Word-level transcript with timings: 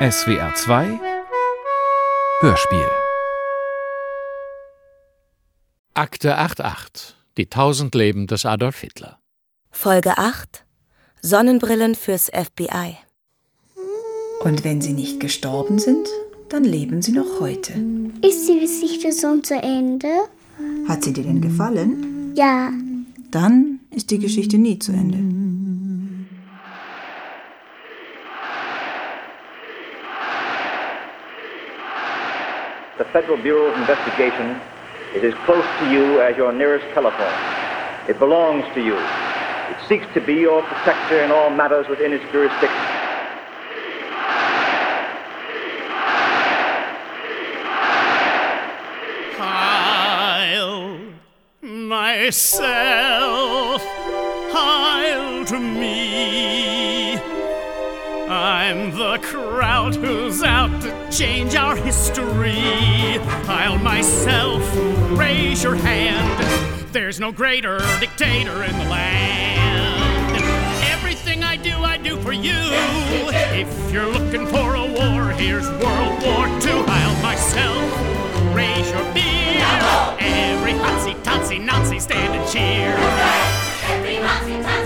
SWR 0.00 0.52
2 0.56 1.00
Hörspiel 2.40 2.88
Akte 5.94 6.36
88 6.36 7.14
Die 7.36 7.46
tausend 7.46 7.94
Leben 7.94 8.26
des 8.26 8.44
Adolf 8.44 8.80
Hitler 8.80 9.20
Folge 9.70 10.18
8 10.18 10.64
Sonnenbrillen 11.22 11.94
fürs 11.94 12.28
FBI 12.28 12.96
Und 14.40 14.64
wenn 14.64 14.80
sie 14.80 14.94
nicht 14.94 15.20
gestorben 15.20 15.78
sind, 15.78 16.08
dann 16.48 16.64
leben 16.64 17.00
sie 17.00 17.12
noch 17.12 17.38
heute. 17.40 17.72
Ist 18.20 18.48
die 18.48 18.58
Geschichte 18.60 19.12
schon 19.12 19.44
zu 19.44 19.54
Ende? 19.54 20.08
Hat 20.88 21.04
sie 21.04 21.12
dir 21.12 21.22
denn 21.22 21.40
gefallen? 21.40 22.32
Ja. 22.34 22.72
Dann 23.30 23.78
ist 23.90 24.10
die 24.10 24.18
Geschichte 24.18 24.58
nie 24.58 24.78
zu 24.80 24.90
Ende. 24.92 25.63
The 32.96 33.04
Federal 33.06 33.36
Bureau 33.38 33.72
of 33.72 33.76
Investigation 33.76 34.60
is 35.16 35.24
as 35.24 35.34
close 35.46 35.66
to 35.80 35.90
you 35.90 36.20
as 36.20 36.36
your 36.36 36.52
nearest 36.52 36.86
telephone. 36.94 37.34
It 38.08 38.20
belongs 38.20 38.64
to 38.74 38.80
you. 38.80 38.96
It 38.96 39.76
seeks 39.88 40.06
to 40.14 40.20
be 40.20 40.34
your 40.34 40.62
protector 40.62 41.20
in 41.24 41.32
all 41.32 41.50
matters 41.50 41.88
within 41.88 42.12
its 42.12 42.22
jurisdiction. 42.30 42.70
Heil 49.36 51.00
myself, 51.60 52.62
heil 54.52 55.44
to 55.46 55.58
me. 55.58 57.18
I'm 58.28 58.92
the 58.96 59.18
crowd 59.54 59.94
who's 59.94 60.42
out 60.42 60.82
to 60.82 60.90
change 61.16 61.54
our 61.54 61.76
history. 61.76 62.58
I'll 63.46 63.78
myself, 63.78 64.60
raise 65.16 65.62
your 65.62 65.76
hand. 65.76 66.92
There's 66.92 67.20
no 67.20 67.30
greater 67.30 67.78
dictator 68.00 68.64
in 68.64 68.76
the 68.76 68.84
land. 68.86 70.42
Everything 70.90 71.44
I 71.44 71.54
do, 71.54 71.70
I 71.70 71.98
do 71.98 72.20
for 72.20 72.32
you. 72.32 72.58
If 73.54 73.92
you're 73.92 74.10
looking 74.10 74.44
for 74.48 74.74
a 74.74 74.86
war, 74.86 75.30
here's 75.30 75.68
World 75.68 76.20
War 76.24 76.48
II. 76.48 76.82
I'll 76.88 77.22
myself, 77.22 78.56
raise 78.56 78.90
your 78.90 79.04
beer. 79.14 79.62
Every 80.18 80.72
hotsy 80.72 81.14
totsy 81.22 81.64
Nazi 81.64 82.00
stand 82.00 82.34
and 82.34 82.50
cheer. 82.50 82.92
Every 83.92 84.18
Nazi, 84.18 84.50
Nazi, 84.50 84.62
Nazi. 84.62 84.83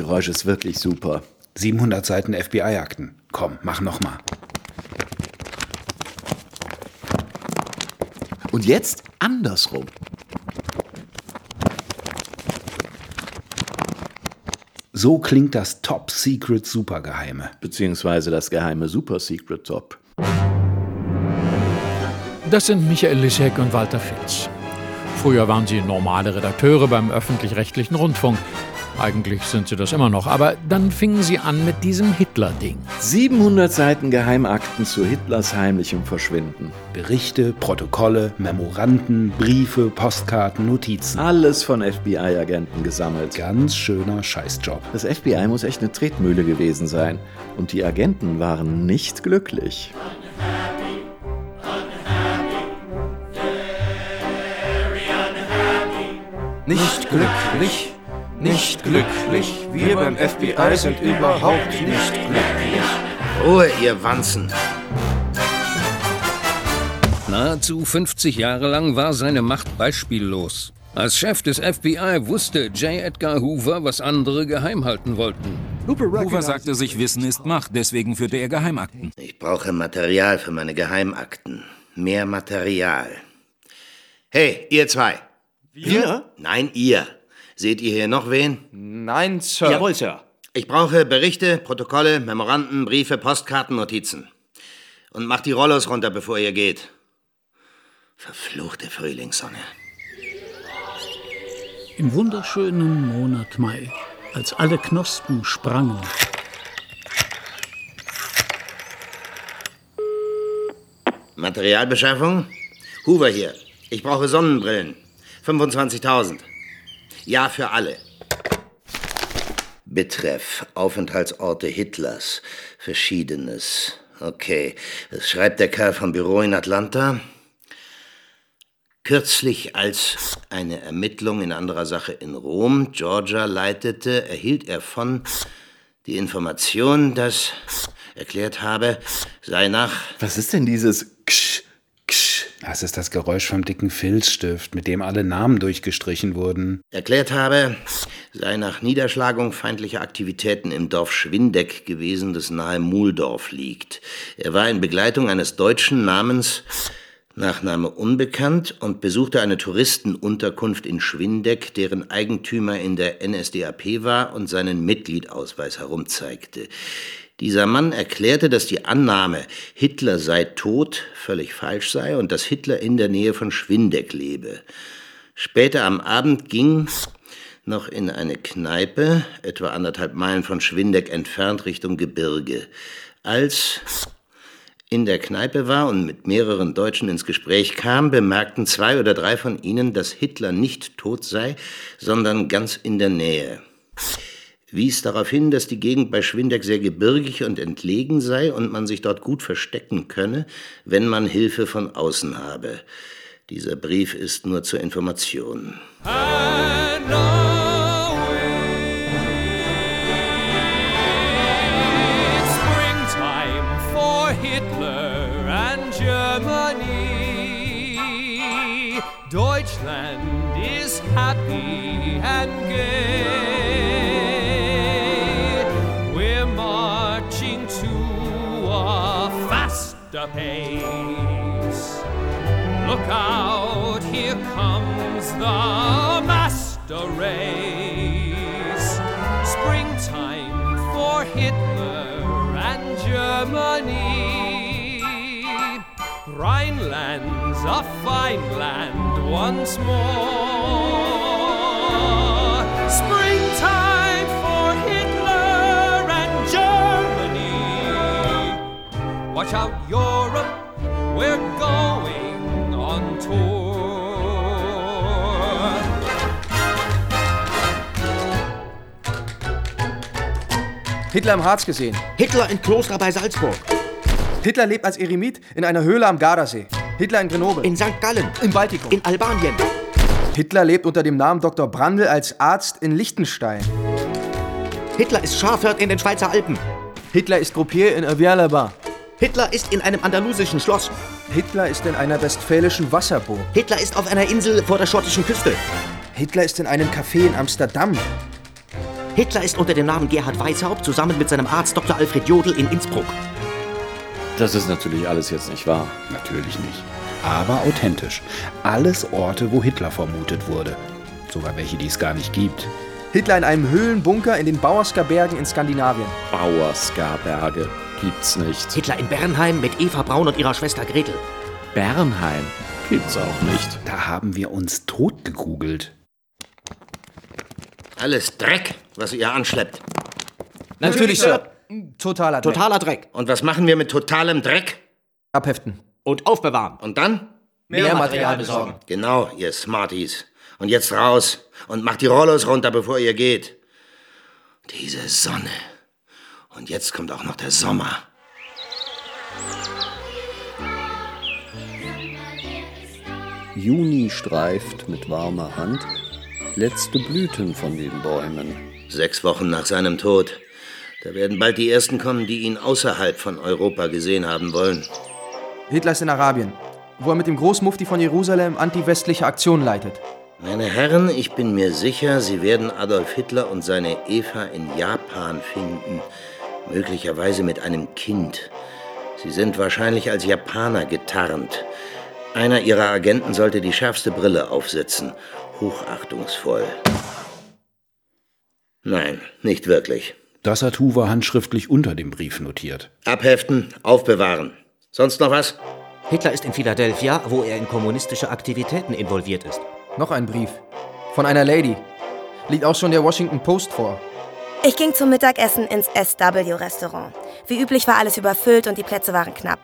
Geräusch 0.00 0.28
ist 0.28 0.46
wirklich 0.46 0.78
super. 0.78 1.22
700 1.56 2.06
Seiten 2.06 2.32
FBI-Akten. 2.32 3.16
Komm, 3.32 3.58
mach 3.62 3.82
noch 3.82 4.00
mal. 4.00 4.16
Und 8.50 8.64
jetzt 8.64 9.02
andersrum. 9.18 9.84
So 14.94 15.18
klingt 15.18 15.54
das 15.54 15.82
Top 15.82 16.10
Secret 16.10 16.64
Supergeheime. 16.64 17.50
Beziehungsweise 17.60 18.30
das 18.30 18.48
geheime 18.48 18.88
Super 18.88 19.20
Secret 19.20 19.66
Top. 19.66 19.98
Das 22.50 22.64
sind 22.64 22.88
Michael 22.88 23.18
Lissek 23.18 23.58
und 23.58 23.70
Walter 23.74 24.00
Fitz. 24.00 24.48
Früher 25.22 25.46
waren 25.46 25.66
sie 25.66 25.82
normale 25.82 26.34
Redakteure 26.34 26.88
beim 26.88 27.10
öffentlich-rechtlichen 27.10 27.96
Rundfunk. 27.96 28.38
Eigentlich 29.00 29.40
sind 29.44 29.66
sie 29.66 29.76
das 29.76 29.94
immer 29.94 30.10
noch, 30.10 30.26
aber 30.26 30.56
dann 30.68 30.90
fingen 30.90 31.22
sie 31.22 31.38
an 31.38 31.64
mit 31.64 31.82
diesem 31.82 32.12
Hitler-Ding. 32.12 32.76
700 32.98 33.72
Seiten 33.72 34.10
Geheimakten 34.10 34.84
zu 34.84 35.06
Hitlers 35.06 35.54
heimlichem 35.54 36.04
Verschwinden. 36.04 36.70
Berichte, 36.92 37.54
Protokolle, 37.58 38.34
Memoranden, 38.36 39.32
Briefe, 39.38 39.88
Postkarten, 39.88 40.66
Notizen. 40.66 41.18
Alles 41.18 41.62
von 41.62 41.80
FBI-Agenten 41.80 42.82
gesammelt. 42.82 43.36
Ganz 43.36 43.74
schöner 43.74 44.22
Scheißjob. 44.22 44.82
Das 44.92 45.06
FBI 45.06 45.48
muss 45.48 45.64
echt 45.64 45.80
eine 45.80 45.92
Tretmühle 45.92 46.44
gewesen 46.44 46.86
sein. 46.86 47.18
Und 47.56 47.72
die 47.72 47.82
Agenten 47.82 48.38
waren 48.38 48.84
nicht 48.84 49.22
glücklich. 49.22 49.94
Nicht 56.66 57.08
glücklich, 57.08 57.92
nicht 58.40 58.82
glücklich. 58.82 59.68
Wir 59.72 59.96
beim 59.96 60.16
FBI 60.16 60.76
sind 60.76 61.00
überhaupt 61.00 61.68
nicht 61.68 62.12
glücklich. 62.12 62.82
Ruhe, 63.44 63.70
ihr 63.82 64.02
Wanzen. 64.02 64.52
Nahezu 67.28 67.84
50 67.84 68.36
Jahre 68.36 68.68
lang 68.68 68.96
war 68.96 69.12
seine 69.12 69.42
Macht 69.42 69.78
beispiellos. 69.78 70.72
Als 70.94 71.16
Chef 71.16 71.42
des 71.42 71.58
FBI 71.60 72.26
wusste 72.26 72.66
J. 72.74 73.00
Edgar 73.00 73.40
Hoover, 73.40 73.84
was 73.84 74.00
andere 74.00 74.46
geheim 74.46 74.84
halten 74.84 75.16
wollten. 75.16 75.56
Hoover 75.86 76.42
sagte 76.42 76.74
sich, 76.74 76.98
Wissen 76.98 77.24
ist 77.24 77.46
Macht, 77.46 77.70
deswegen 77.74 78.16
führte 78.16 78.38
er 78.38 78.48
Geheimakten. 78.48 79.12
Ich 79.16 79.38
brauche 79.38 79.72
Material 79.72 80.38
für 80.38 80.50
meine 80.50 80.74
Geheimakten. 80.74 81.62
Mehr 81.94 82.26
Material. 82.26 83.08
Hey, 84.30 84.66
ihr 84.70 84.88
zwei. 84.88 85.20
Wir? 85.72 86.24
Nein, 86.36 86.70
ihr. 86.74 87.06
Seht 87.60 87.82
ihr 87.82 87.92
hier 87.92 88.08
noch 88.08 88.30
wen? 88.30 88.56
Nein, 88.72 89.42
Sir. 89.42 89.70
Jawohl, 89.70 89.94
Sir. 89.94 90.24
Ich 90.54 90.66
brauche 90.66 91.04
Berichte, 91.04 91.58
Protokolle, 91.58 92.18
Memoranden, 92.18 92.86
Briefe, 92.86 93.18
Postkarten, 93.18 93.76
Notizen. 93.76 94.26
Und 95.10 95.26
macht 95.26 95.44
die 95.44 95.52
Rollos 95.52 95.86
runter, 95.86 96.08
bevor 96.08 96.38
ihr 96.38 96.52
geht. 96.52 96.88
Verfluchte 98.16 98.88
Frühlingssonne. 98.88 99.58
Im 101.98 102.14
wunderschönen 102.14 103.08
Monat 103.08 103.58
Mai, 103.58 103.92
als 104.32 104.54
alle 104.54 104.78
Knospen 104.78 105.44
sprangen, 105.44 106.00
Materialbeschaffung? 111.36 112.46
Hoover 113.04 113.28
hier. 113.28 113.54
Ich 113.90 114.02
brauche 114.02 114.28
Sonnenbrillen. 114.28 114.96
25.000. 115.44 116.38
Ja, 117.24 117.48
für 117.48 117.70
alle. 117.70 117.96
Betreff 119.84 120.66
Aufenthaltsorte 120.74 121.66
Hitlers. 121.66 122.42
Verschiedenes. 122.78 123.94
Okay. 124.20 124.74
Was 125.10 125.28
schreibt 125.28 125.60
der 125.60 125.68
Kerl 125.68 125.92
vom 125.92 126.12
Büro 126.12 126.40
in 126.40 126.54
Atlanta? 126.54 127.20
Kürzlich, 129.02 129.74
als 129.76 130.38
eine 130.50 130.80
Ermittlung 130.82 131.42
in 131.42 131.52
anderer 131.52 131.86
Sache 131.86 132.12
in 132.12 132.34
Rom, 132.34 132.92
Georgia, 132.92 133.46
leitete, 133.46 134.28
erhielt 134.28 134.68
er 134.68 134.80
von 134.80 135.24
die 136.06 136.16
Information, 136.16 137.14
dass 137.14 137.52
erklärt 138.14 138.62
habe, 138.62 138.98
sei 139.42 139.68
nach. 139.68 139.92
Was 140.20 140.38
ist 140.38 140.52
denn 140.52 140.66
dieses 140.66 141.24
Ksch? 141.26 141.62
Das 142.60 142.82
ist 142.82 142.98
das 142.98 143.10
Geräusch 143.10 143.46
vom 143.46 143.64
dicken 143.64 143.88
Filzstift, 143.88 144.74
mit 144.74 144.86
dem 144.86 145.00
alle 145.00 145.24
Namen 145.24 145.58
durchgestrichen 145.58 146.34
wurden. 146.34 146.82
erklärt 146.90 147.32
habe, 147.32 147.76
sei 148.34 148.58
nach 148.58 148.82
Niederschlagung 148.82 149.52
feindlicher 149.52 150.02
Aktivitäten 150.02 150.70
im 150.70 150.90
Dorf 150.90 151.10
Schwindeck 151.10 151.86
gewesen, 151.86 152.34
das 152.34 152.50
nahe 152.50 152.78
Muhldorf 152.78 153.50
liegt. 153.50 154.02
Er 154.36 154.52
war 154.52 154.68
in 154.68 154.80
Begleitung 154.80 155.30
eines 155.30 155.56
Deutschen 155.56 156.04
namens 156.04 156.62
Nachname 157.34 157.88
unbekannt 157.88 158.76
und 158.80 159.00
besuchte 159.00 159.40
eine 159.40 159.56
Touristenunterkunft 159.56 160.84
in 160.84 161.00
Schwindeck, 161.00 161.72
deren 161.74 162.10
Eigentümer 162.10 162.78
in 162.78 162.96
der 162.96 163.26
NSDAP 163.26 164.02
war 164.02 164.34
und 164.34 164.48
seinen 164.48 164.84
Mitgliedausweis 164.84 165.78
herumzeigte. 165.78 166.68
Dieser 167.40 167.64
Mann 167.64 167.92
erklärte, 167.92 168.50
dass 168.50 168.66
die 168.66 168.84
Annahme, 168.84 169.46
Hitler 169.74 170.18
sei 170.18 170.44
tot, 170.44 171.04
völlig 171.14 171.54
falsch 171.54 171.90
sei 171.90 172.16
und 172.18 172.30
dass 172.32 172.44
Hitler 172.44 172.80
in 172.80 172.98
der 172.98 173.08
Nähe 173.08 173.32
von 173.32 173.50
Schwindeck 173.50 174.12
lebe. 174.12 174.60
Später 175.34 175.84
am 175.84 176.02
Abend 176.02 176.50
ging 176.50 176.86
noch 177.64 177.88
in 177.88 178.10
eine 178.10 178.36
Kneipe, 178.36 179.24
etwa 179.42 179.68
anderthalb 179.68 180.12
Meilen 180.12 180.42
von 180.42 180.60
Schwindeck 180.60 181.10
entfernt 181.10 181.64
Richtung 181.64 181.96
Gebirge. 181.96 182.66
Als 183.22 183.80
in 184.90 185.06
der 185.06 185.18
Kneipe 185.18 185.66
war 185.66 185.88
und 185.88 186.04
mit 186.04 186.26
mehreren 186.26 186.74
Deutschen 186.74 187.08
ins 187.08 187.24
Gespräch 187.24 187.74
kam, 187.74 188.10
bemerkten 188.10 188.66
zwei 188.66 189.00
oder 189.00 189.14
drei 189.14 189.38
von 189.38 189.62
ihnen, 189.62 189.94
dass 189.94 190.12
Hitler 190.12 190.52
nicht 190.52 190.98
tot 190.98 191.24
sei, 191.24 191.56
sondern 191.96 192.48
ganz 192.48 192.76
in 192.76 192.98
der 192.98 193.08
Nähe. 193.08 193.62
Wies 194.72 195.02
darauf 195.02 195.28
hin, 195.28 195.50
dass 195.50 195.66
die 195.66 195.80
Gegend 195.80 196.10
bei 196.10 196.22
Schwindeck 196.22 196.62
sehr 196.62 196.78
gebirgig 196.78 197.42
und 197.42 197.58
entlegen 197.58 198.20
sei 198.20 198.52
und 198.52 198.70
man 198.70 198.86
sich 198.86 199.02
dort 199.02 199.20
gut 199.20 199.42
verstecken 199.42 200.06
könne, 200.06 200.46
wenn 200.84 201.08
man 201.08 201.26
Hilfe 201.26 201.66
von 201.66 201.94
außen 201.96 202.38
habe. 202.38 202.80
Dieser 203.50 203.74
Brief 203.74 204.14
ist 204.14 204.46
nur 204.46 204.62
zur 204.62 204.80
Information. 204.80 205.74
Germany. 215.98 217.10
Deutschland 219.28 220.56
is 220.56 221.00
happy 221.14 221.89
faster 230.20 230.32
pace. 230.38 231.98
Look 232.86 233.08
out, 233.08 234.02
here 234.04 234.34
comes 234.54 235.32
the 235.32 236.20
master 236.26 237.06
race. 237.12 239.00
Springtime 239.44 240.76
for 240.92 241.24
Hitler 241.24 242.56
and 242.58 242.98
Germany. 243.06 245.00
Rhineland's 246.26 247.64
a 247.64 247.82
fine 248.04 248.58
land 248.58 249.30
once 249.30 249.78
more. 249.78 251.00
Springtime 252.88 253.99
Watch 259.32 259.54
out, 259.54 259.70
Europe, 259.88 260.44
we're 261.14 261.38
going 261.58 262.74
on 262.74 263.16
tour. 263.20 263.60
Hitler 271.12 271.34
im 271.34 271.44
Harz 271.44 271.64
gesehen. 271.64 271.96
Hitler 272.16 272.50
in 272.50 272.60
Kloster 272.60 272.98
bei 272.98 273.12
Salzburg. 273.12 273.54
Hitler 274.42 274.66
lebt 274.66 274.84
als 274.84 274.96
Eremit 274.96 275.40
in 275.54 275.64
einer 275.64 275.84
Höhle 275.84 276.08
am 276.08 276.18
Gardasee. 276.18 276.66
Hitler 276.98 277.20
in 277.20 277.28
Grenoble. 277.28 277.64
In 277.64 277.76
St. 277.76 278.00
Gallen. 278.00 278.28
Im 278.42 278.50
Baltikum. 278.50 278.90
In 278.90 279.04
Albanien. 279.04 279.54
Hitler 280.34 280.64
lebt 280.64 280.86
unter 280.86 281.04
dem 281.04 281.16
Namen 281.16 281.40
Dr. 281.40 281.68
Brandl 281.68 282.08
als 282.08 282.38
Arzt 282.40 282.78
in 282.80 282.96
Liechtenstein. 282.96 283.60
Hitler 284.96 285.22
ist 285.22 285.38
Schafhirt 285.38 285.80
in 285.80 285.88
den 285.88 286.00
Schweizer 286.00 286.30
Alpen. 286.32 286.58
Hitler 287.12 287.38
ist 287.38 287.54
Gruppier 287.54 287.94
in 287.94 288.04
Avialaba. 288.04 288.72
Hitler 289.20 289.52
ist 289.52 289.70
in 289.70 289.82
einem 289.82 290.02
andalusischen 290.02 290.60
Schloss. 290.60 290.90
Hitler 291.30 291.68
ist 291.68 291.84
in 291.84 291.94
einer 291.94 292.22
westfälischen 292.22 292.90
Wasserburg. 292.90 293.38
Hitler 293.52 293.78
ist 293.78 293.98
auf 293.98 294.06
einer 294.06 294.26
Insel 294.26 294.62
vor 294.62 294.78
der 294.78 294.86
schottischen 294.86 295.26
Küste. 295.26 295.52
Hitler 296.14 296.42
ist 296.42 296.58
in 296.58 296.66
einem 296.66 296.88
Café 296.88 297.26
in 297.26 297.34
Amsterdam. 297.34 297.92
Hitler 299.16 299.42
ist 299.42 299.58
unter 299.58 299.74
dem 299.74 299.84
Namen 299.84 300.08
Gerhard 300.08 300.38
Weishaupt 300.38 300.86
zusammen 300.86 301.18
mit 301.18 301.28
seinem 301.28 301.46
Arzt 301.46 301.76
Dr. 301.76 301.96
Alfred 301.96 302.26
Jodl 302.26 302.52
in 302.52 302.66
Innsbruck. 302.70 303.04
Das 304.38 304.54
ist 304.54 304.70
natürlich 304.70 305.06
alles 305.06 305.28
jetzt 305.28 305.50
nicht 305.50 305.66
wahr. 305.66 305.86
Natürlich 306.10 306.58
nicht. 306.58 306.82
Aber 307.22 307.60
authentisch. 307.68 308.22
Alles 308.62 309.06
Orte, 309.12 309.52
wo 309.52 309.62
Hitler 309.62 309.90
vermutet 309.90 310.48
wurde. 310.48 310.78
Sogar 311.30 311.54
welche, 311.58 311.76
die 311.76 311.88
es 311.88 311.98
gar 311.98 312.14
nicht 312.14 312.32
gibt. 312.32 312.66
Hitler 313.12 313.36
in 313.36 313.44
einem 313.44 313.68
Höhlenbunker 313.68 314.38
in 314.38 314.46
den 314.46 314.56
Bauerska-Bergen 314.56 315.36
in 315.36 315.44
Skandinavien. 315.44 316.06
Bauerska-Berge 316.32 317.68
gibt's 318.00 318.36
nicht. 318.36 318.72
Hitler 318.72 318.98
in 318.98 319.08
Bernheim 319.08 319.60
mit 319.60 319.80
Eva 319.80 320.02
Braun 320.02 320.28
und 320.28 320.38
ihrer 320.38 320.54
Schwester 320.54 320.84
Gretel. 320.84 321.14
Bernheim 321.74 322.44
gibt's 322.88 323.16
auch 323.16 323.42
nicht. 323.42 323.78
Da 323.84 324.06
haben 324.06 324.36
wir 324.36 324.50
uns 324.50 324.86
totgekugelt. 324.86 325.92
Alles 327.98 328.38
Dreck, 328.38 328.74
was 328.96 329.12
ihr 329.12 329.30
anschleppt. 329.32 329.80
Natürlich, 330.78 331.20
Sir. 331.20 331.50
Totaler 331.98 332.40
Dreck. 332.40 332.54
Totaler 332.54 332.78
Dreck. 332.78 333.08
Und 333.12 333.28
was 333.28 333.42
machen 333.42 333.66
wir 333.66 333.76
mit 333.76 333.90
totalem 333.90 334.42
Dreck? 334.42 334.78
Abheften. 335.32 335.78
Und 336.02 336.26
aufbewahren. 336.26 336.78
Und 336.78 336.98
dann? 336.98 337.28
Mehr 337.68 337.94
Material 337.94 338.36
besorgen. 338.36 338.74
Genau, 338.86 339.30
ihr 339.36 339.52
Smarties. 339.52 340.24
Und 340.58 340.68
jetzt 340.70 340.92
raus 340.92 341.48
und 341.68 341.84
macht 341.84 342.00
die 342.00 342.06
Rollos 342.06 342.46
runter, 342.46 342.70
bevor 342.70 342.98
ihr 342.98 343.14
geht. 343.14 343.56
Diese 344.70 345.08
Sonne. 345.08 345.50
Und 346.56 346.68
jetzt 346.68 346.92
kommt 346.92 347.12
auch 347.12 347.24
noch 347.24 347.36
der 347.36 347.50
Sommer. 347.50 347.98
Juni 353.54 354.10
streift 354.10 354.88
mit 354.88 355.08
warmer 355.08 355.56
Hand 355.56 355.80
letzte 356.56 356.98
Blüten 356.98 357.54
von 357.54 357.76
den 357.76 357.92
Bäumen. 358.02 358.54
Sechs 358.88 359.22
Wochen 359.22 359.50
nach 359.50 359.66
seinem 359.66 359.98
Tod. 359.98 360.40
Da 361.02 361.14
werden 361.14 361.38
bald 361.38 361.58
die 361.58 361.70
Ersten 361.70 361.98
kommen, 361.98 362.26
die 362.26 362.40
ihn 362.40 362.58
außerhalb 362.58 363.18
von 363.18 363.38
Europa 363.38 363.86
gesehen 363.86 364.26
haben 364.26 364.52
wollen. 364.52 364.84
Hitler 365.70 365.92
ist 365.92 366.02
in 366.02 366.10
Arabien, 366.10 366.52
wo 366.98 367.10
er 367.10 367.14
mit 367.14 367.26
dem 367.26 367.36
Großmufti 367.36 367.86
von 367.86 368.00
Jerusalem 368.00 368.58
anti-westliche 368.58 369.24
Aktionen 369.24 369.64
leitet. 369.64 370.00
Meine 370.40 370.64
Herren, 370.64 371.10
ich 371.10 371.32
bin 371.32 371.54
mir 371.54 371.72
sicher, 371.72 372.20
Sie 372.20 372.42
werden 372.42 372.70
Adolf 372.70 373.12
Hitler 373.12 373.50
und 373.50 373.62
seine 373.62 373.96
Eva 374.08 374.44
in 374.44 374.76
Japan 374.76 375.40
finden. 375.52 376.00
Möglicherweise 376.68 377.42
mit 377.42 377.60
einem 377.60 377.94
Kind. 377.94 378.50
Sie 379.22 379.30
sind 379.30 379.58
wahrscheinlich 379.58 380.10
als 380.10 380.24
Japaner 380.24 380.84
getarnt. 380.84 381.64
Einer 382.34 382.60
ihrer 382.60 382.88
Agenten 382.88 383.34
sollte 383.34 383.60
die 383.60 383.72
schärfste 383.72 384.10
Brille 384.10 384.50
aufsetzen. 384.50 385.12
Hochachtungsvoll. 385.60 386.64
Nein, 388.82 389.20
nicht 389.42 389.66
wirklich. 389.66 390.14
Das 390.42 390.62
hat 390.62 390.80
Hoover 390.80 391.08
handschriftlich 391.08 391.68
unter 391.68 391.94
dem 391.94 392.10
Brief 392.10 392.40
notiert. 392.40 392.90
Abheften, 393.04 393.74
aufbewahren. 393.82 394.56
Sonst 394.90 395.20
noch 395.20 395.30
was? 395.30 395.58
Hitler 396.08 396.32
ist 396.32 396.44
in 396.44 396.54
Philadelphia, 396.54 397.22
wo 397.28 397.42
er 397.42 397.58
in 397.58 397.68
kommunistische 397.68 398.30
Aktivitäten 398.30 398.94
involviert 398.94 399.44
ist. 399.44 399.60
Noch 399.98 400.10
ein 400.10 400.26
Brief. 400.26 400.50
Von 401.14 401.26
einer 401.26 401.44
Lady. 401.44 401.76
Liegt 402.48 402.64
auch 402.64 402.74
schon 402.74 402.90
der 402.90 403.04
Washington 403.04 403.40
Post 403.40 403.70
vor. 403.70 404.00
Ich 404.62 404.76
ging 404.76 404.92
zum 404.92 405.08
Mittagessen 405.08 405.66
ins 405.66 405.86
SW-Restaurant. 405.86 407.14
Wie 407.46 407.58
üblich 407.58 407.88
war 407.88 407.96
alles 407.96 408.18
überfüllt 408.18 408.66
und 408.66 408.76
die 408.76 408.82
Plätze 408.82 409.14
waren 409.14 409.32
knapp. 409.32 409.60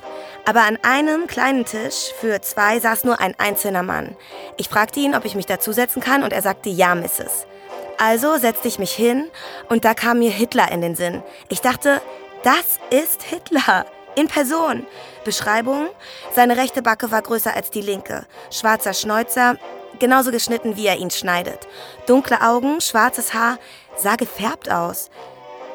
Aber 0.46 0.62
an 0.62 0.78
einem 0.82 1.26
kleinen 1.26 1.66
Tisch 1.66 2.12
für 2.18 2.40
zwei 2.40 2.80
saß 2.80 3.04
nur 3.04 3.20
ein 3.20 3.34
einzelner 3.38 3.82
Mann. 3.82 4.16
Ich 4.56 4.70
fragte 4.70 5.00
ihn, 5.00 5.14
ob 5.14 5.26
ich 5.26 5.34
mich 5.34 5.44
dazusetzen 5.44 6.00
kann 6.00 6.22
und 6.22 6.32
er 6.32 6.40
sagte 6.40 6.70
ja, 6.70 6.94
Mrs. 6.94 7.46
Also 7.98 8.38
setzte 8.38 8.68
ich 8.68 8.78
mich 8.78 8.92
hin 8.92 9.28
und 9.68 9.84
da 9.84 9.92
kam 9.92 10.18
mir 10.18 10.30
Hitler 10.30 10.72
in 10.72 10.80
den 10.80 10.94
Sinn. 10.94 11.22
Ich 11.50 11.60
dachte, 11.60 12.00
das 12.42 12.78
ist 12.88 13.22
Hitler. 13.22 13.84
In 14.14 14.28
Person. 14.28 14.86
Beschreibung: 15.24 15.90
Seine 16.34 16.56
rechte 16.56 16.80
Backe 16.80 17.10
war 17.10 17.20
größer 17.20 17.54
als 17.54 17.68
die 17.70 17.82
linke. 17.82 18.24
Schwarzer 18.50 18.94
Schnäuzer, 18.94 19.58
genauso 19.98 20.30
geschnitten, 20.30 20.76
wie 20.76 20.86
er 20.86 20.96
ihn 20.96 21.10
schneidet. 21.10 21.68
Dunkle 22.06 22.40
Augen, 22.40 22.80
schwarzes 22.80 23.34
Haar, 23.34 23.58
sah 23.96 24.16
gefärbt 24.16 24.70
aus. 24.70 25.10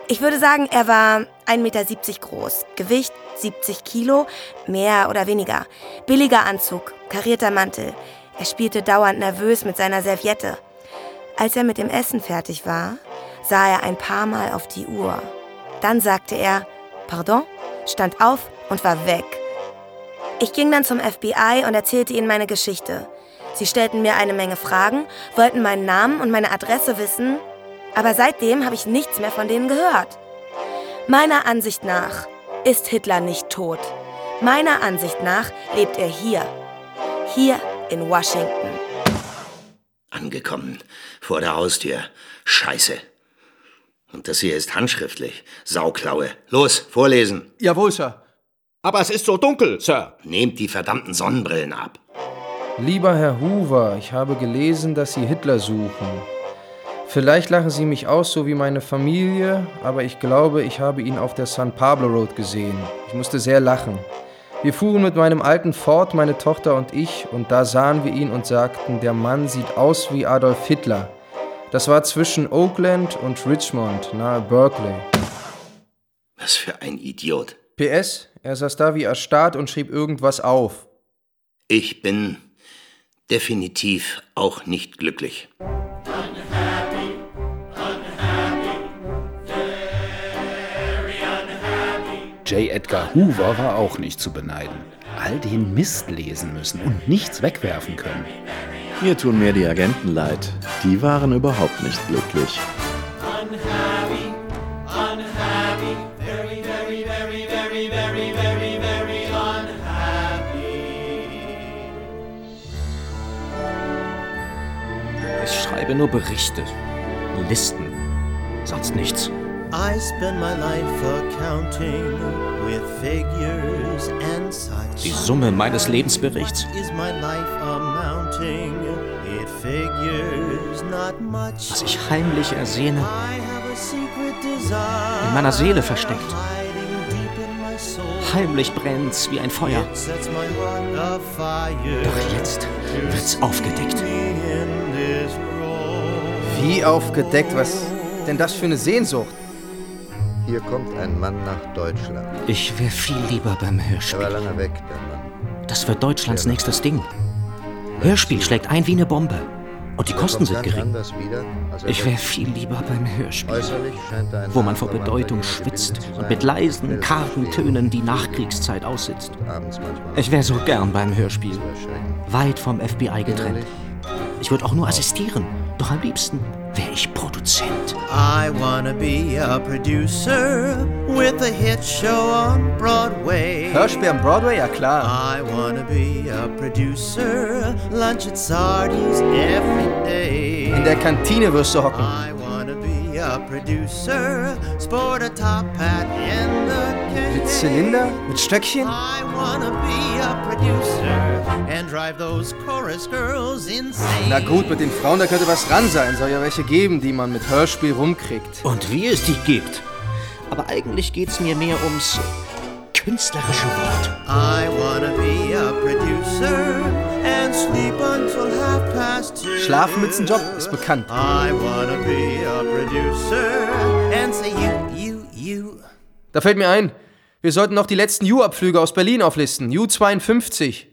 Ich 0.08 0.22
würde 0.22 0.40
sagen, 0.40 0.68
er 0.72 0.88
war 0.88 1.22
1,70 1.48 1.58
Meter 1.58 1.84
groß. 2.20 2.66
Gewicht 2.76 3.14
70 3.38 3.84
Kilo, 3.84 4.28
mehr 4.68 5.10
oder 5.10 5.28
weniger. 5.28 5.66
Billiger 6.06 6.46
Anzug, 6.46 6.94
karierter 7.10 7.52
Mantel. 7.52 7.94
Er 8.38 8.46
spielte 8.46 8.82
dauernd 8.82 9.20
nervös 9.20 9.66
mit 9.66 9.78
seiner 9.78 10.02
Serviette. 10.02 10.58
Als 11.38 11.56
er 11.56 11.64
mit 11.64 11.78
dem 11.78 11.90
Essen 11.90 12.22
fertig 12.22 12.66
war, 12.66 12.98
sah 13.48 13.68
er 13.68 13.84
ein 13.84 13.98
paar 13.98 14.26
Mal 14.26 14.54
auf 14.54 14.68
die 14.68 14.86
Uhr. 14.86 15.22
Dann 15.82 16.02
sagte 16.02 16.36
er, 16.36 16.68
Pardon? 17.08 17.44
stand 17.86 18.22
auf 18.22 18.50
und 18.70 18.84
war 18.84 19.06
weg. 19.06 19.26
Ich 20.40 20.54
ging 20.54 20.72
dann 20.72 20.84
zum 20.84 21.00
FBI 21.00 21.66
und 21.68 21.74
erzählte 21.74 22.14
ihnen 22.14 22.28
meine 22.28 22.48
Geschichte. 22.48 23.08
Sie 23.54 23.66
stellten 23.66 24.02
mir 24.02 24.16
eine 24.16 24.34
Menge 24.34 24.56
Fragen, 24.56 25.06
wollten 25.36 25.62
meinen 25.62 25.86
Namen 25.86 26.22
und 26.22 26.32
meine 26.32 26.52
Adresse 26.52 26.98
wissen, 26.98 27.38
aber 27.96 28.14
seitdem 28.14 28.66
habe 28.66 28.76
ich 28.76 28.86
nichts 28.86 29.20
mehr 29.20 29.32
von 29.32 29.48
denen 29.48 29.68
gehört. 29.68 30.18
Meiner 31.08 31.46
Ansicht 31.46 31.84
nach 31.84 32.28
ist 32.64 32.88
Hitler 32.88 33.20
nicht 33.20 33.50
tot. 33.50 33.80
Meiner 34.42 34.82
Ansicht 34.82 35.22
nach 35.24 35.52
lebt 35.76 35.98
er 35.98 36.08
hier. 36.08 36.46
Hier 37.36 37.60
in 37.90 38.10
Washington. 38.10 38.70
Angekommen. 40.10 40.80
Vor 41.22 41.42
der 41.42 41.56
Haustür. 41.56 42.00
Scheiße. 42.46 42.98
Und 44.14 44.28
das 44.28 44.40
hier 44.40 44.56
ist 44.56 44.76
handschriftlich. 44.76 45.44
Sauklaue. 45.64 46.30
Los, 46.50 46.80
vorlesen. 46.80 47.52
Jawohl, 47.60 47.92
Sir. 47.92 48.22
Aber 48.82 49.00
es 49.00 49.10
ist 49.10 49.26
so 49.26 49.38
dunkel, 49.38 49.80
Sir. 49.80 50.18
Nehmt 50.24 50.60
die 50.60 50.68
verdammten 50.68 51.14
Sonnenbrillen 51.14 51.72
ab. 51.72 52.00
Lieber 52.78 53.16
Herr 53.16 53.40
Hoover, 53.40 53.96
ich 54.00 54.12
habe 54.12 54.36
gelesen, 54.36 54.96
dass 54.96 55.14
Sie 55.14 55.26
Hitler 55.26 55.60
suchen. 55.60 56.22
Vielleicht 57.14 57.50
lachen 57.50 57.70
Sie 57.70 57.86
mich 57.86 58.08
aus, 58.08 58.32
so 58.32 58.48
wie 58.48 58.54
meine 58.54 58.80
Familie, 58.80 59.68
aber 59.84 60.06
ich 60.06 60.20
glaube, 60.20 60.64
ich 60.64 60.80
habe 60.80 61.02
ihn 61.02 61.18
auf 61.18 61.34
der 61.34 61.46
San 61.46 61.76
Pablo 61.76 62.08
Road 62.08 62.38
gesehen. 62.38 62.78
Ich 63.10 63.14
musste 63.14 63.38
sehr 63.38 63.60
lachen. 63.60 64.00
Wir 64.64 64.74
fuhren 64.74 65.04
mit 65.04 65.18
meinem 65.18 65.42
alten 65.42 65.74
Ford, 65.74 66.14
meine 66.14 66.38
Tochter 66.38 66.74
und 66.74 66.94
ich, 66.94 67.28
und 67.34 67.52
da 67.52 67.66
sahen 67.66 68.06
wir 68.06 68.14
ihn 68.14 68.32
und 68.32 68.46
sagten, 68.46 69.02
der 69.02 69.12
Mann 69.12 69.50
sieht 69.50 69.76
aus 69.76 70.14
wie 70.14 70.26
Adolf 70.26 70.66
Hitler. 70.68 71.10
Das 71.72 71.90
war 71.90 72.02
zwischen 72.04 72.50
Oakland 72.50 73.18
und 73.18 73.46
Richmond, 73.46 74.14
nahe 74.14 74.40
Berkeley. 74.40 74.96
Was 76.38 76.56
für 76.56 76.82
ein 76.82 76.98
Idiot. 76.98 77.58
PS, 77.76 78.30
er 78.42 78.56
saß 78.56 78.78
da 78.78 78.96
wie 78.96 79.04
erstarrt 79.04 79.58
und 79.58 79.70
schrieb 79.70 79.90
irgendwas 79.90 80.40
auf. 80.40 80.88
Ich 81.68 82.02
bin 82.02 82.38
definitiv 83.30 84.24
auch 84.34 84.66
nicht 84.66 84.98
glücklich. 84.98 85.50
J. 92.52 92.70
Edgar 92.70 93.16
Hoover 93.16 93.58
war 93.58 93.78
auch 93.78 93.98
nicht 93.98 94.20
zu 94.20 94.34
beneiden. 94.34 94.76
All 95.18 95.40
den 95.40 95.74
Mist 95.74 96.12
lesen 96.12 96.52
müssen 96.52 96.82
und 96.82 97.08
nichts 97.08 97.42
wegwerfen 97.42 97.96
können. 97.96 98.26
Mir 99.00 99.18
tun 99.18 99.40
mir 99.40 99.54
die 99.54 99.66
Agenten 99.66 100.14
leid. 100.14 100.52
Die 100.84 101.02
waren 101.02 101.32
überhaupt 101.32 101.82
nicht 101.82 102.06
glücklich. 102.10 102.60
Unhappy, 103.22 104.34
unhappy, 104.86 105.96
very, 106.20 106.62
very, 106.62 107.06
very, 107.06 107.48
very, 107.48 107.88
very, 107.88 108.34
very, 108.34 108.80
very 108.82 109.28
unhappy. 109.32 110.52
Ich 115.46 115.62
schreibe 115.62 115.96
nur 115.96 116.10
Berichte, 116.10 116.66
Listen, 117.48 117.86
sonst 118.66 118.94
nichts. 118.94 119.32
I 119.74 119.98
spend 120.00 120.38
my 120.38 120.54
life 120.54 120.84
accounting 121.02 122.20
with 122.66 122.82
figures 123.00 124.10
and 124.36 124.54
sights. 124.54 125.04
Die 125.04 125.12
Summe 125.12 125.50
meines 125.52 125.88
Lebensberichts. 125.88 126.66
Is 126.78 126.92
my 126.92 127.12
life 127.22 127.50
amounting? 127.62 128.76
It 129.26 129.48
figures 129.62 130.84
not 130.84 131.22
much. 131.22 131.72
Was 131.72 131.84
ich 131.84 131.98
heimlich 132.10 132.52
ersehne, 132.52 133.00
I 133.00 133.40
have 133.40 133.72
a 133.72 133.76
secret 133.76 134.36
desire. 134.44 135.28
in 135.28 135.34
meiner 135.34 135.54
Seele 135.54 135.82
versteckt. 135.82 136.36
Heimlich 138.34 138.74
brennt's 138.74 139.32
wie 139.32 139.40
ein 139.40 139.50
Feuer. 139.50 139.84
Doch 142.04 142.38
jetzt 142.38 142.68
wird's 143.10 143.42
aufgedeckt. 143.42 144.04
Wie 146.62 146.84
aufgedeckt, 146.84 147.56
was 147.56 147.84
denn 148.28 148.38
das 148.38 148.54
für 148.54 148.66
eine 148.66 148.78
Sehnsucht? 148.78 149.34
Hier 150.46 150.60
kommt 150.62 150.98
ein 150.98 151.20
Mann 151.20 151.36
nach 151.46 151.74
Deutschland. 151.74 152.26
Ich 152.48 152.78
wäre 152.80 152.90
viel 152.90 153.18
lieber 153.30 153.58
beim 153.60 153.80
Er 153.80 153.90
Hörspiel. 153.92 154.20
war 154.20 154.30
lange 154.30 154.58
weg, 154.58 154.72
der 154.74 154.98
Mann. 155.18 155.68
Das 155.68 155.88
wird 155.88 156.02
Deutschlands 156.04 156.46
nächstes 156.46 156.82
Ding. 156.82 157.02
Hörspiel 158.02 158.42
schlägt 158.42 158.70
ein 158.70 158.86
wie 158.88 158.94
eine 158.94 159.06
Bombe. 159.06 159.40
Und 159.98 160.08
die 160.08 160.14
Er 160.14 160.18
Kosten 160.20 160.46
sind 160.46 160.64
gering. 160.64 160.82
anders 160.82 161.14
wieder, 161.20 161.44
als 161.72 161.84
er 161.84 161.90
Ich 161.90 162.04
wäre 162.06 162.18
viel 162.18 162.50
lieber 162.50 162.82
beim 162.88 163.06
Hörspiel. 163.18 163.62
Er 164.32 164.54
Wo 164.54 164.62
man 164.64 164.76
vor 164.76 164.88
Bedeutung 164.88 165.44
schwitzt 165.44 166.00
und 166.18 166.28
mit 166.30 166.44
leisen, 166.44 167.00
kargen. 167.02 167.52
Tönen 167.52 167.90
die 167.90 168.02
Nachkriegszeit 168.02 168.84
aussitzt. 168.84 169.34
Ich 170.16 170.32
wäre 170.32 170.44
so 170.44 170.56
gern 170.66 170.92
beim 170.92 171.16
Hörspiel. 171.16 171.60
Weit 172.30 172.58
vom 172.58 172.80
FBI 172.80 173.24
getrennt. 173.24 173.66
Ich 174.42 174.50
würde 174.50 174.66
auch 174.66 174.74
nur 174.74 174.88
assistieren. 174.88 175.46
Doch 175.78 175.92
am 175.92 176.02
liebsten 176.02 176.40
wäre 176.74 176.90
ich 176.94 177.14
Produzent. 177.42 177.96
I 178.12 178.52
wanna 178.52 178.94
be 178.94 179.38
a 179.38 179.60
producer 179.60 180.88
with 181.08 181.42
a 181.42 181.50
hit 181.50 181.84
show 181.84 182.30
on 182.30 182.78
Broadway. 182.78 183.74
Hörspiel 183.74 184.10
am 184.10 184.22
Broadway? 184.22 184.58
Ja 184.58 184.68
klar. 184.68 185.02
I 185.04 185.42
wanna 185.42 185.84
be 185.84 186.30
a 186.30 186.48
producer, 186.60 187.76
lunch 187.90 188.28
at 188.28 188.38
Sardi's 188.38 189.22
every 189.22 189.90
day. 190.06 190.72
In 190.72 190.84
der 190.84 190.96
Kantine 190.98 191.52
wirst 191.52 191.74
du 191.74 191.82
hocken. 191.82 192.06
I 192.06 192.32
wanna 192.34 192.76
be 192.76 193.18
a 193.18 193.40
producer, 193.50 194.56
sport 194.78 195.24
a 195.24 195.30
top 195.30 195.66
hat 195.78 196.06
in 196.20 196.68
the 196.68 196.91
Mit 197.14 197.48
Zylinder? 197.48 198.10
Mit 198.28 198.40
Stöckchen? 198.40 198.88
I 198.88 199.24
wanna 199.36 199.72
be 199.72 200.22
a 200.22 200.36
producer 200.48 201.04
and 201.70 201.90
drive 201.90 202.18
those 202.18 202.54
chorus 202.66 203.10
girls 203.10 203.68
insane. 203.68 204.30
Na 204.30 204.40
gut, 204.40 204.70
mit 204.70 204.80
den 204.80 204.92
Frauen, 204.92 205.20
da 205.20 205.28
könnte 205.28 205.48
was 205.48 205.68
dran 205.68 205.90
sein. 205.90 206.16
Soll 206.18 206.30
ja 206.30 206.42
welche 206.42 206.64
geben, 206.64 207.02
die 207.02 207.14
man 207.14 207.32
mit 207.32 207.50
Hörspiel 207.50 207.94
rumkriegt. 207.94 208.64
Und 208.64 208.92
wie 208.92 209.08
es 209.08 209.26
die 209.26 209.36
gibt. 209.46 209.82
Aber 210.50 210.68
eigentlich 210.68 211.14
geht's 211.14 211.40
mir 211.40 211.56
mehr 211.56 211.76
ums 211.84 212.20
künstlerische 212.94 213.66
Wort. 213.66 214.10
I 214.28 214.68
wanna 214.80 215.12
be 215.18 215.58
a 215.58 215.72
producer 215.82 216.84
and 217.24 217.54
sleep 217.54 217.96
until 218.00 218.52
half 218.62 218.94
past 218.94 219.44
two. 219.44 219.58
Schlafmützenjob 219.58 220.42
ist 220.58 220.70
bekannt. 220.70 221.06
I 221.10 221.52
wanna 221.52 221.98
be 222.06 222.46
a 222.46 222.64
producer 222.64 223.70
and 224.14 224.34
say 224.34 224.52
you, 224.52 224.96
you, 224.96 225.26
you. 225.34 225.80
Da 226.32 226.42
fällt 226.42 226.58
mir 226.58 226.70
ein, 226.70 226.92
wir 227.42 227.52
sollten 227.52 227.74
noch 227.74 227.88
die 227.88 227.96
letzten 227.96 228.32
U-Abflüge 228.32 228.80
aus 228.80 228.94
Berlin 228.94 229.22
auflisten. 229.22 229.72
U52. 229.72 230.86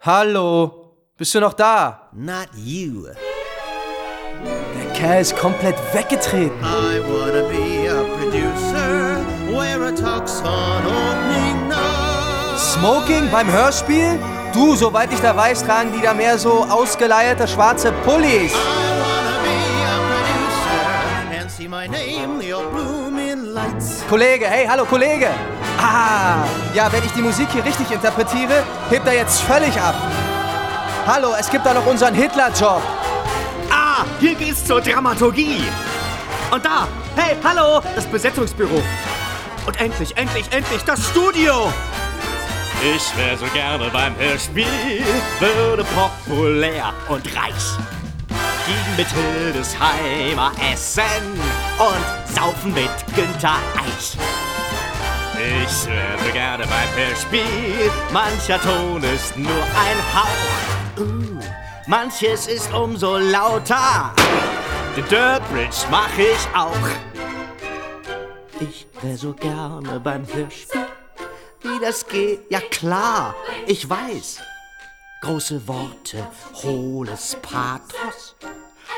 Hallo, 0.00 0.98
bist 1.16 1.34
du 1.34 1.40
noch 1.40 1.54
da? 1.54 2.10
Not 2.12 2.48
you. 2.56 3.06
Der 4.44 4.92
Kerl 4.92 5.22
ist 5.22 5.36
komplett 5.36 5.76
weggetreten. 5.94 6.58
I 6.60 7.00
wanna 7.00 7.48
be 7.48 7.90
a 7.90 8.04
producer, 8.18 9.24
wear 9.50 9.82
a 9.82 9.92
tux 9.92 10.42
on 10.42 10.84
opening 10.86 11.68
night. 11.68 12.58
Smoking 12.58 13.30
beim 13.30 13.50
Hörspiel? 13.50 14.18
Du, 14.52 14.76
soweit 14.76 15.10
ich 15.12 15.20
da 15.20 15.34
weiß, 15.34 15.64
tragen 15.64 15.92
die 15.92 16.02
da 16.02 16.12
mehr 16.12 16.38
so 16.38 16.64
ausgeleierte 16.64 17.48
schwarze 17.48 17.92
Pullis. 18.04 18.52
I 18.52 18.56
wanna 19.00 19.38
be 19.42 19.56
a 19.88 19.96
producer 20.10 21.40
and 21.40 21.50
see 21.50 21.66
my 21.66 21.88
name, 21.88 22.38
the 22.38 22.52
old 22.52 22.70
blooming 22.70 22.93
lights. 23.74 24.04
Kollege, 24.08 24.46
hey, 24.46 24.66
hallo 24.66 24.84
Kollege. 24.84 25.28
Ah, 25.78 26.44
ja, 26.74 26.90
wenn 26.92 27.04
ich 27.04 27.12
die 27.12 27.22
Musik 27.22 27.48
hier 27.52 27.64
richtig 27.64 27.90
interpretiere, 27.90 28.62
hebt 28.90 29.06
er 29.06 29.14
jetzt 29.14 29.40
völlig 29.42 29.78
ab. 29.80 29.94
Hallo, 31.06 31.34
es 31.38 31.50
gibt 31.50 31.66
da 31.66 31.74
noch 31.74 31.86
unseren 31.86 32.14
Hitler-Job. 32.14 32.82
Ah, 33.70 34.04
hier 34.20 34.34
geht's 34.34 34.64
zur 34.64 34.80
Dramaturgie. 34.80 35.64
Und 36.50 36.64
da, 36.64 36.88
hey, 37.16 37.36
hallo, 37.42 37.82
das 37.94 38.06
Besetzungsbüro. 38.06 38.82
Und 39.66 39.80
endlich, 39.80 40.16
endlich, 40.16 40.46
endlich 40.50 40.82
das 40.84 41.06
Studio. 41.08 41.72
Ich 42.82 43.16
wär 43.16 43.36
so 43.36 43.46
gerne 43.52 43.90
beim 43.90 44.16
Hörspiel, 44.18 44.66
würde 45.40 45.84
populär 45.84 46.92
und 47.08 47.26
reich. 47.34 47.78
Gegen 48.66 48.96
mit 48.96 49.08
Hildesheimer 49.08 50.52
essen 50.72 51.40
und 51.78 52.34
saufen 52.34 52.72
mit 52.74 52.90
Günther 53.14 53.56
Eich. 53.76 54.16
Ich 55.36 55.70
so 55.70 56.32
gerne 56.32 56.64
beim 56.66 56.96
Hörspiel, 56.96 57.90
mancher 58.12 58.60
Ton 58.60 59.02
ist 59.02 59.36
nur 59.36 59.50
ein 59.50 59.98
Hauch. 60.14 61.00
Uh, 61.00 61.40
manches 61.86 62.46
ist 62.46 62.72
umso 62.72 63.18
lauter. 63.18 64.14
Den 64.96 65.04
Durbridge 65.08 65.76
mach 65.90 66.16
ich 66.16 66.48
auch. 66.54 66.70
Ich 68.60 68.86
wär 69.02 69.16
so 69.16 69.32
gerne 69.32 70.00
beim 70.00 70.24
Hörspiel. 70.32 70.86
Wie 71.62 71.80
das 71.80 72.06
geht, 72.06 72.50
ja 72.50 72.60
klar, 72.60 73.34
ich 73.66 73.88
weiß. 73.88 74.40
Große 75.22 75.66
Worte, 75.66 76.26
hohles 76.62 77.36
Pathos. 77.42 78.36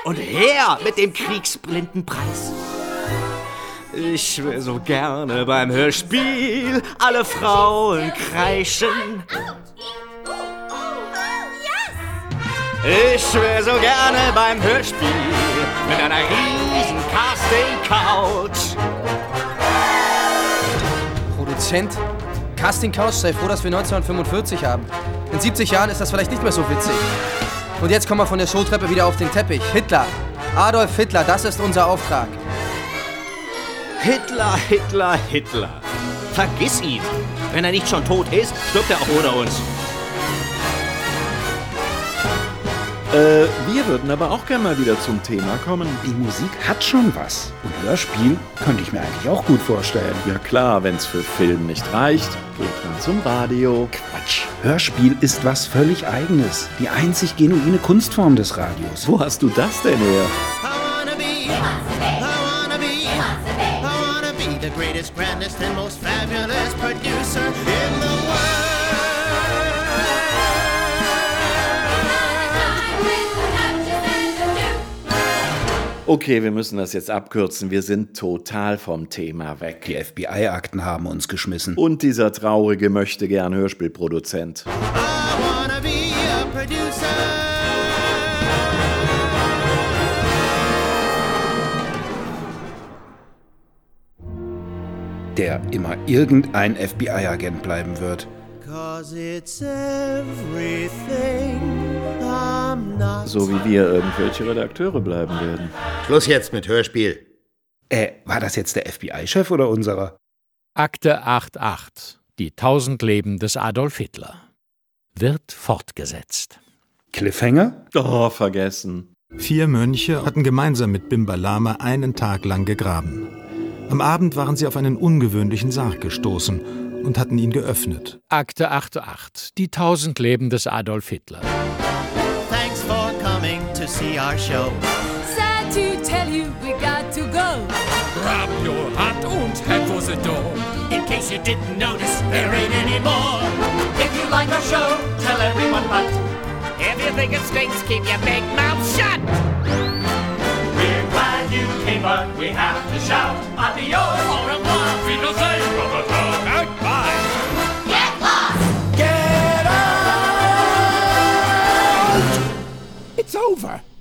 Und 0.04 0.16
her 0.16 0.78
mit 0.84 0.96
dem 0.96 1.12
kriegsblinden 1.12 2.04
Preis. 2.06 2.52
Ich 3.92 4.44
wär 4.44 4.60
so 4.60 4.78
gerne 4.78 5.46
beim 5.46 5.70
Hörspiel, 5.70 6.82
alle 6.98 7.24
Frauen 7.24 8.12
kreischen. 8.12 9.22
Ich 12.84 13.34
wär 13.34 13.62
so 13.64 13.72
gerne 13.80 14.32
beim 14.34 14.62
Hörspiel 14.62 15.08
mit 15.88 15.98
einer 15.98 16.18
riesen 16.18 16.98
Casting-Couch. 17.10 18.76
Produzent? 21.36 21.96
Casting 22.56 22.92
Couch, 22.92 23.14
sei 23.14 23.32
froh, 23.32 23.48
dass 23.48 23.64
wir 23.64 23.68
1945 23.68 24.64
haben. 24.64 24.84
In 25.32 25.40
70 25.40 25.70
Jahren 25.70 25.90
ist 25.90 26.00
das 26.00 26.10
vielleicht 26.10 26.30
nicht 26.30 26.42
mehr 26.42 26.52
so 26.52 26.68
witzig. 26.68 26.94
Und 27.80 27.90
jetzt 27.90 28.08
kommen 28.08 28.20
wir 28.20 28.26
von 28.26 28.38
der 28.38 28.46
Showtreppe 28.46 28.88
wieder 28.88 29.06
auf 29.06 29.16
den 29.16 29.30
Teppich. 29.30 29.62
Hitler. 29.72 30.06
Adolf 30.56 30.96
Hitler, 30.96 31.24
das 31.24 31.44
ist 31.44 31.60
unser 31.60 31.86
Auftrag. 31.86 32.28
Hitler, 34.00 34.56
Hitler, 34.68 35.18
Hitler. 35.28 35.68
Vergiss 36.32 36.80
ihn. 36.80 37.02
Wenn 37.52 37.64
er 37.64 37.72
nicht 37.72 37.88
schon 37.88 38.04
tot 38.04 38.32
ist, 38.32 38.54
stirbt 38.70 38.90
er 38.90 38.96
auch 38.96 39.18
ohne 39.18 39.30
uns. 39.42 39.60
Äh, 43.16 43.46
wir 43.72 43.86
würden 43.86 44.10
aber 44.10 44.30
auch 44.30 44.44
gerne 44.44 44.64
mal 44.64 44.78
wieder 44.78 45.00
zum 45.00 45.22
Thema 45.22 45.56
kommen. 45.64 45.88
Die 46.04 46.10
Musik 46.10 46.50
hat 46.68 46.84
schon 46.84 47.14
was. 47.14 47.50
Und 47.62 47.72
Hörspiel 47.82 48.36
könnte 48.62 48.82
ich 48.82 48.92
mir 48.92 49.00
eigentlich 49.00 49.30
auch 49.30 49.42
gut 49.46 49.62
vorstellen. 49.62 50.14
Ja 50.26 50.36
klar, 50.38 50.82
wenn's 50.82 51.06
für 51.06 51.22
Film 51.22 51.66
nicht 51.66 51.90
reicht, 51.94 52.28
geht 52.58 52.84
man 52.84 53.00
zum 53.00 53.22
Radio. 53.22 53.88
Quatsch. 53.90 54.42
Hörspiel 54.62 55.16
ist 55.22 55.46
was 55.46 55.66
völlig 55.66 56.06
eigenes. 56.06 56.68
Die 56.78 56.90
einzig 56.90 57.36
genuine 57.36 57.78
Kunstform 57.78 58.36
des 58.36 58.58
Radios. 58.58 59.08
Wo 59.08 59.18
hast 59.18 59.42
du 59.42 59.48
das 59.48 59.80
denn 59.80 59.98
her? 59.98 60.26
Be 61.16 61.24
the 64.60 64.68
greatest, 64.74 65.14
grandest, 65.14 65.62
and 65.62 65.74
most 65.76 66.00
fabulous 66.00 66.74
producer 66.74 67.46
in 67.46 68.00
the 68.00 68.65
Okay, 76.08 76.40
wir 76.44 76.52
müssen 76.52 76.78
das 76.78 76.92
jetzt 76.92 77.10
abkürzen. 77.10 77.72
Wir 77.72 77.82
sind 77.82 78.16
total 78.16 78.78
vom 78.78 79.10
Thema 79.10 79.60
weg. 79.60 79.86
Die 79.86 79.96
FBI-Akten 79.96 80.84
haben 80.84 81.06
uns 81.06 81.26
geschmissen. 81.26 81.74
Und 81.76 82.02
dieser 82.02 82.30
traurige 82.30 82.90
möchte 82.90 83.26
gern 83.26 83.52
Hörspielproduzent. 83.52 84.64
wanna 84.66 85.80
be 85.80 86.12
a 86.30 86.44
producer. 86.56 87.06
Der 95.36 95.60
immer 95.72 95.96
irgendein 96.06 96.76
FBI-Agent 96.76 97.64
bleiben 97.64 97.98
wird. 97.98 98.28
Cause 98.64 99.18
it's 99.18 99.60
everything. 99.60 100.76
So 103.26 103.50
wie 103.50 103.70
wir 103.70 103.86
irgendwelche 103.88 104.48
Redakteure 104.48 105.00
bleiben 105.00 105.34
werden. 105.40 105.70
Schluss 106.06 106.26
jetzt 106.26 106.52
mit 106.52 106.68
Hörspiel. 106.68 107.26
Äh, 107.88 108.12
war 108.24 108.40
das 108.40 108.56
jetzt 108.56 108.76
der 108.76 108.90
FBI-Chef 108.90 109.50
oder 109.50 109.68
unserer? 109.68 110.16
Akte 110.74 111.22
88. 111.22 112.18
Die 112.38 112.50
tausend 112.50 113.02
Leben 113.02 113.38
des 113.38 113.56
Adolf 113.56 113.96
Hitler. 113.96 114.42
Wird 115.18 115.52
fortgesetzt. 115.52 116.60
Cliffhanger? 117.12 117.86
Oh, 117.94 118.30
vergessen. 118.30 119.14
Vier 119.36 119.68
Mönche 119.68 120.24
hatten 120.24 120.44
gemeinsam 120.44 120.92
mit 120.92 121.08
Bimbalama 121.08 121.72
einen 121.80 122.14
Tag 122.14 122.44
lang 122.44 122.64
gegraben. 122.64 123.28
Am 123.90 124.00
Abend 124.00 124.36
waren 124.36 124.56
sie 124.56 124.66
auf 124.66 124.76
einen 124.76 124.96
ungewöhnlichen 124.96 125.70
Sarg 125.72 126.00
gestoßen 126.00 127.02
und 127.04 127.18
hatten 127.18 127.38
ihn 127.38 127.52
geöffnet. 127.52 128.20
Akte 128.28 128.70
88. 128.70 129.54
Die 129.56 129.68
tausend 129.68 130.18
Leben 130.18 130.50
des 130.50 130.66
Adolf 130.66 131.08
Hitler. 131.08 131.40
Thanks 133.86 133.98
for 133.98 134.04
coming 134.04 134.16
to 134.16 134.16
see 134.16 134.18
our 134.18 134.36
show. 134.36 134.72
Sad 135.36 135.72
to 135.74 136.04
tell 136.04 136.28
you, 136.28 136.52
we 136.60 136.72
got 136.80 137.12
to 137.12 137.20
go. 137.20 137.66
Grab 138.14 138.50
your 138.64 138.90
hat 138.96 139.24
and 139.24 139.58
head 139.58 139.86
for 139.88 140.00
the 140.00 140.16
door. 140.22 140.44
In 140.90 141.04
case 141.06 141.30
you 141.30 141.38
didn't 141.38 141.78
notice, 141.78 142.20
there 142.32 142.52
ain't 142.52 142.74
any 142.74 142.98
more. 142.98 143.38
If 144.02 144.10
you 144.16 144.28
like 144.28 144.48
our 144.48 144.62
show, 144.62 144.98
tell 145.20 145.40
everyone 145.40 145.86
but. 145.86 146.06
If 146.80 146.98
you 147.04 147.12
think 147.12 147.32
it 147.32 147.42
stinks, 147.42 147.80
keep 147.82 148.04
your 148.04 148.18
big 148.26 148.42
mouth 148.56 148.82
shut. 148.96 149.20
We're 150.76 151.06
glad 151.10 151.52
you 151.52 151.66
came, 151.84 152.02
but 152.02 152.36
we 152.36 152.48
have 152.48 152.82
to 152.92 152.98
shout 153.00 153.36
adios. 153.56 154.02
Au 154.02 154.46
revoir. 154.48 155.06
Wiedersehen. 155.06 156.75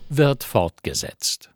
Wird 0.09 0.43
fortgesetzt. 0.43 1.49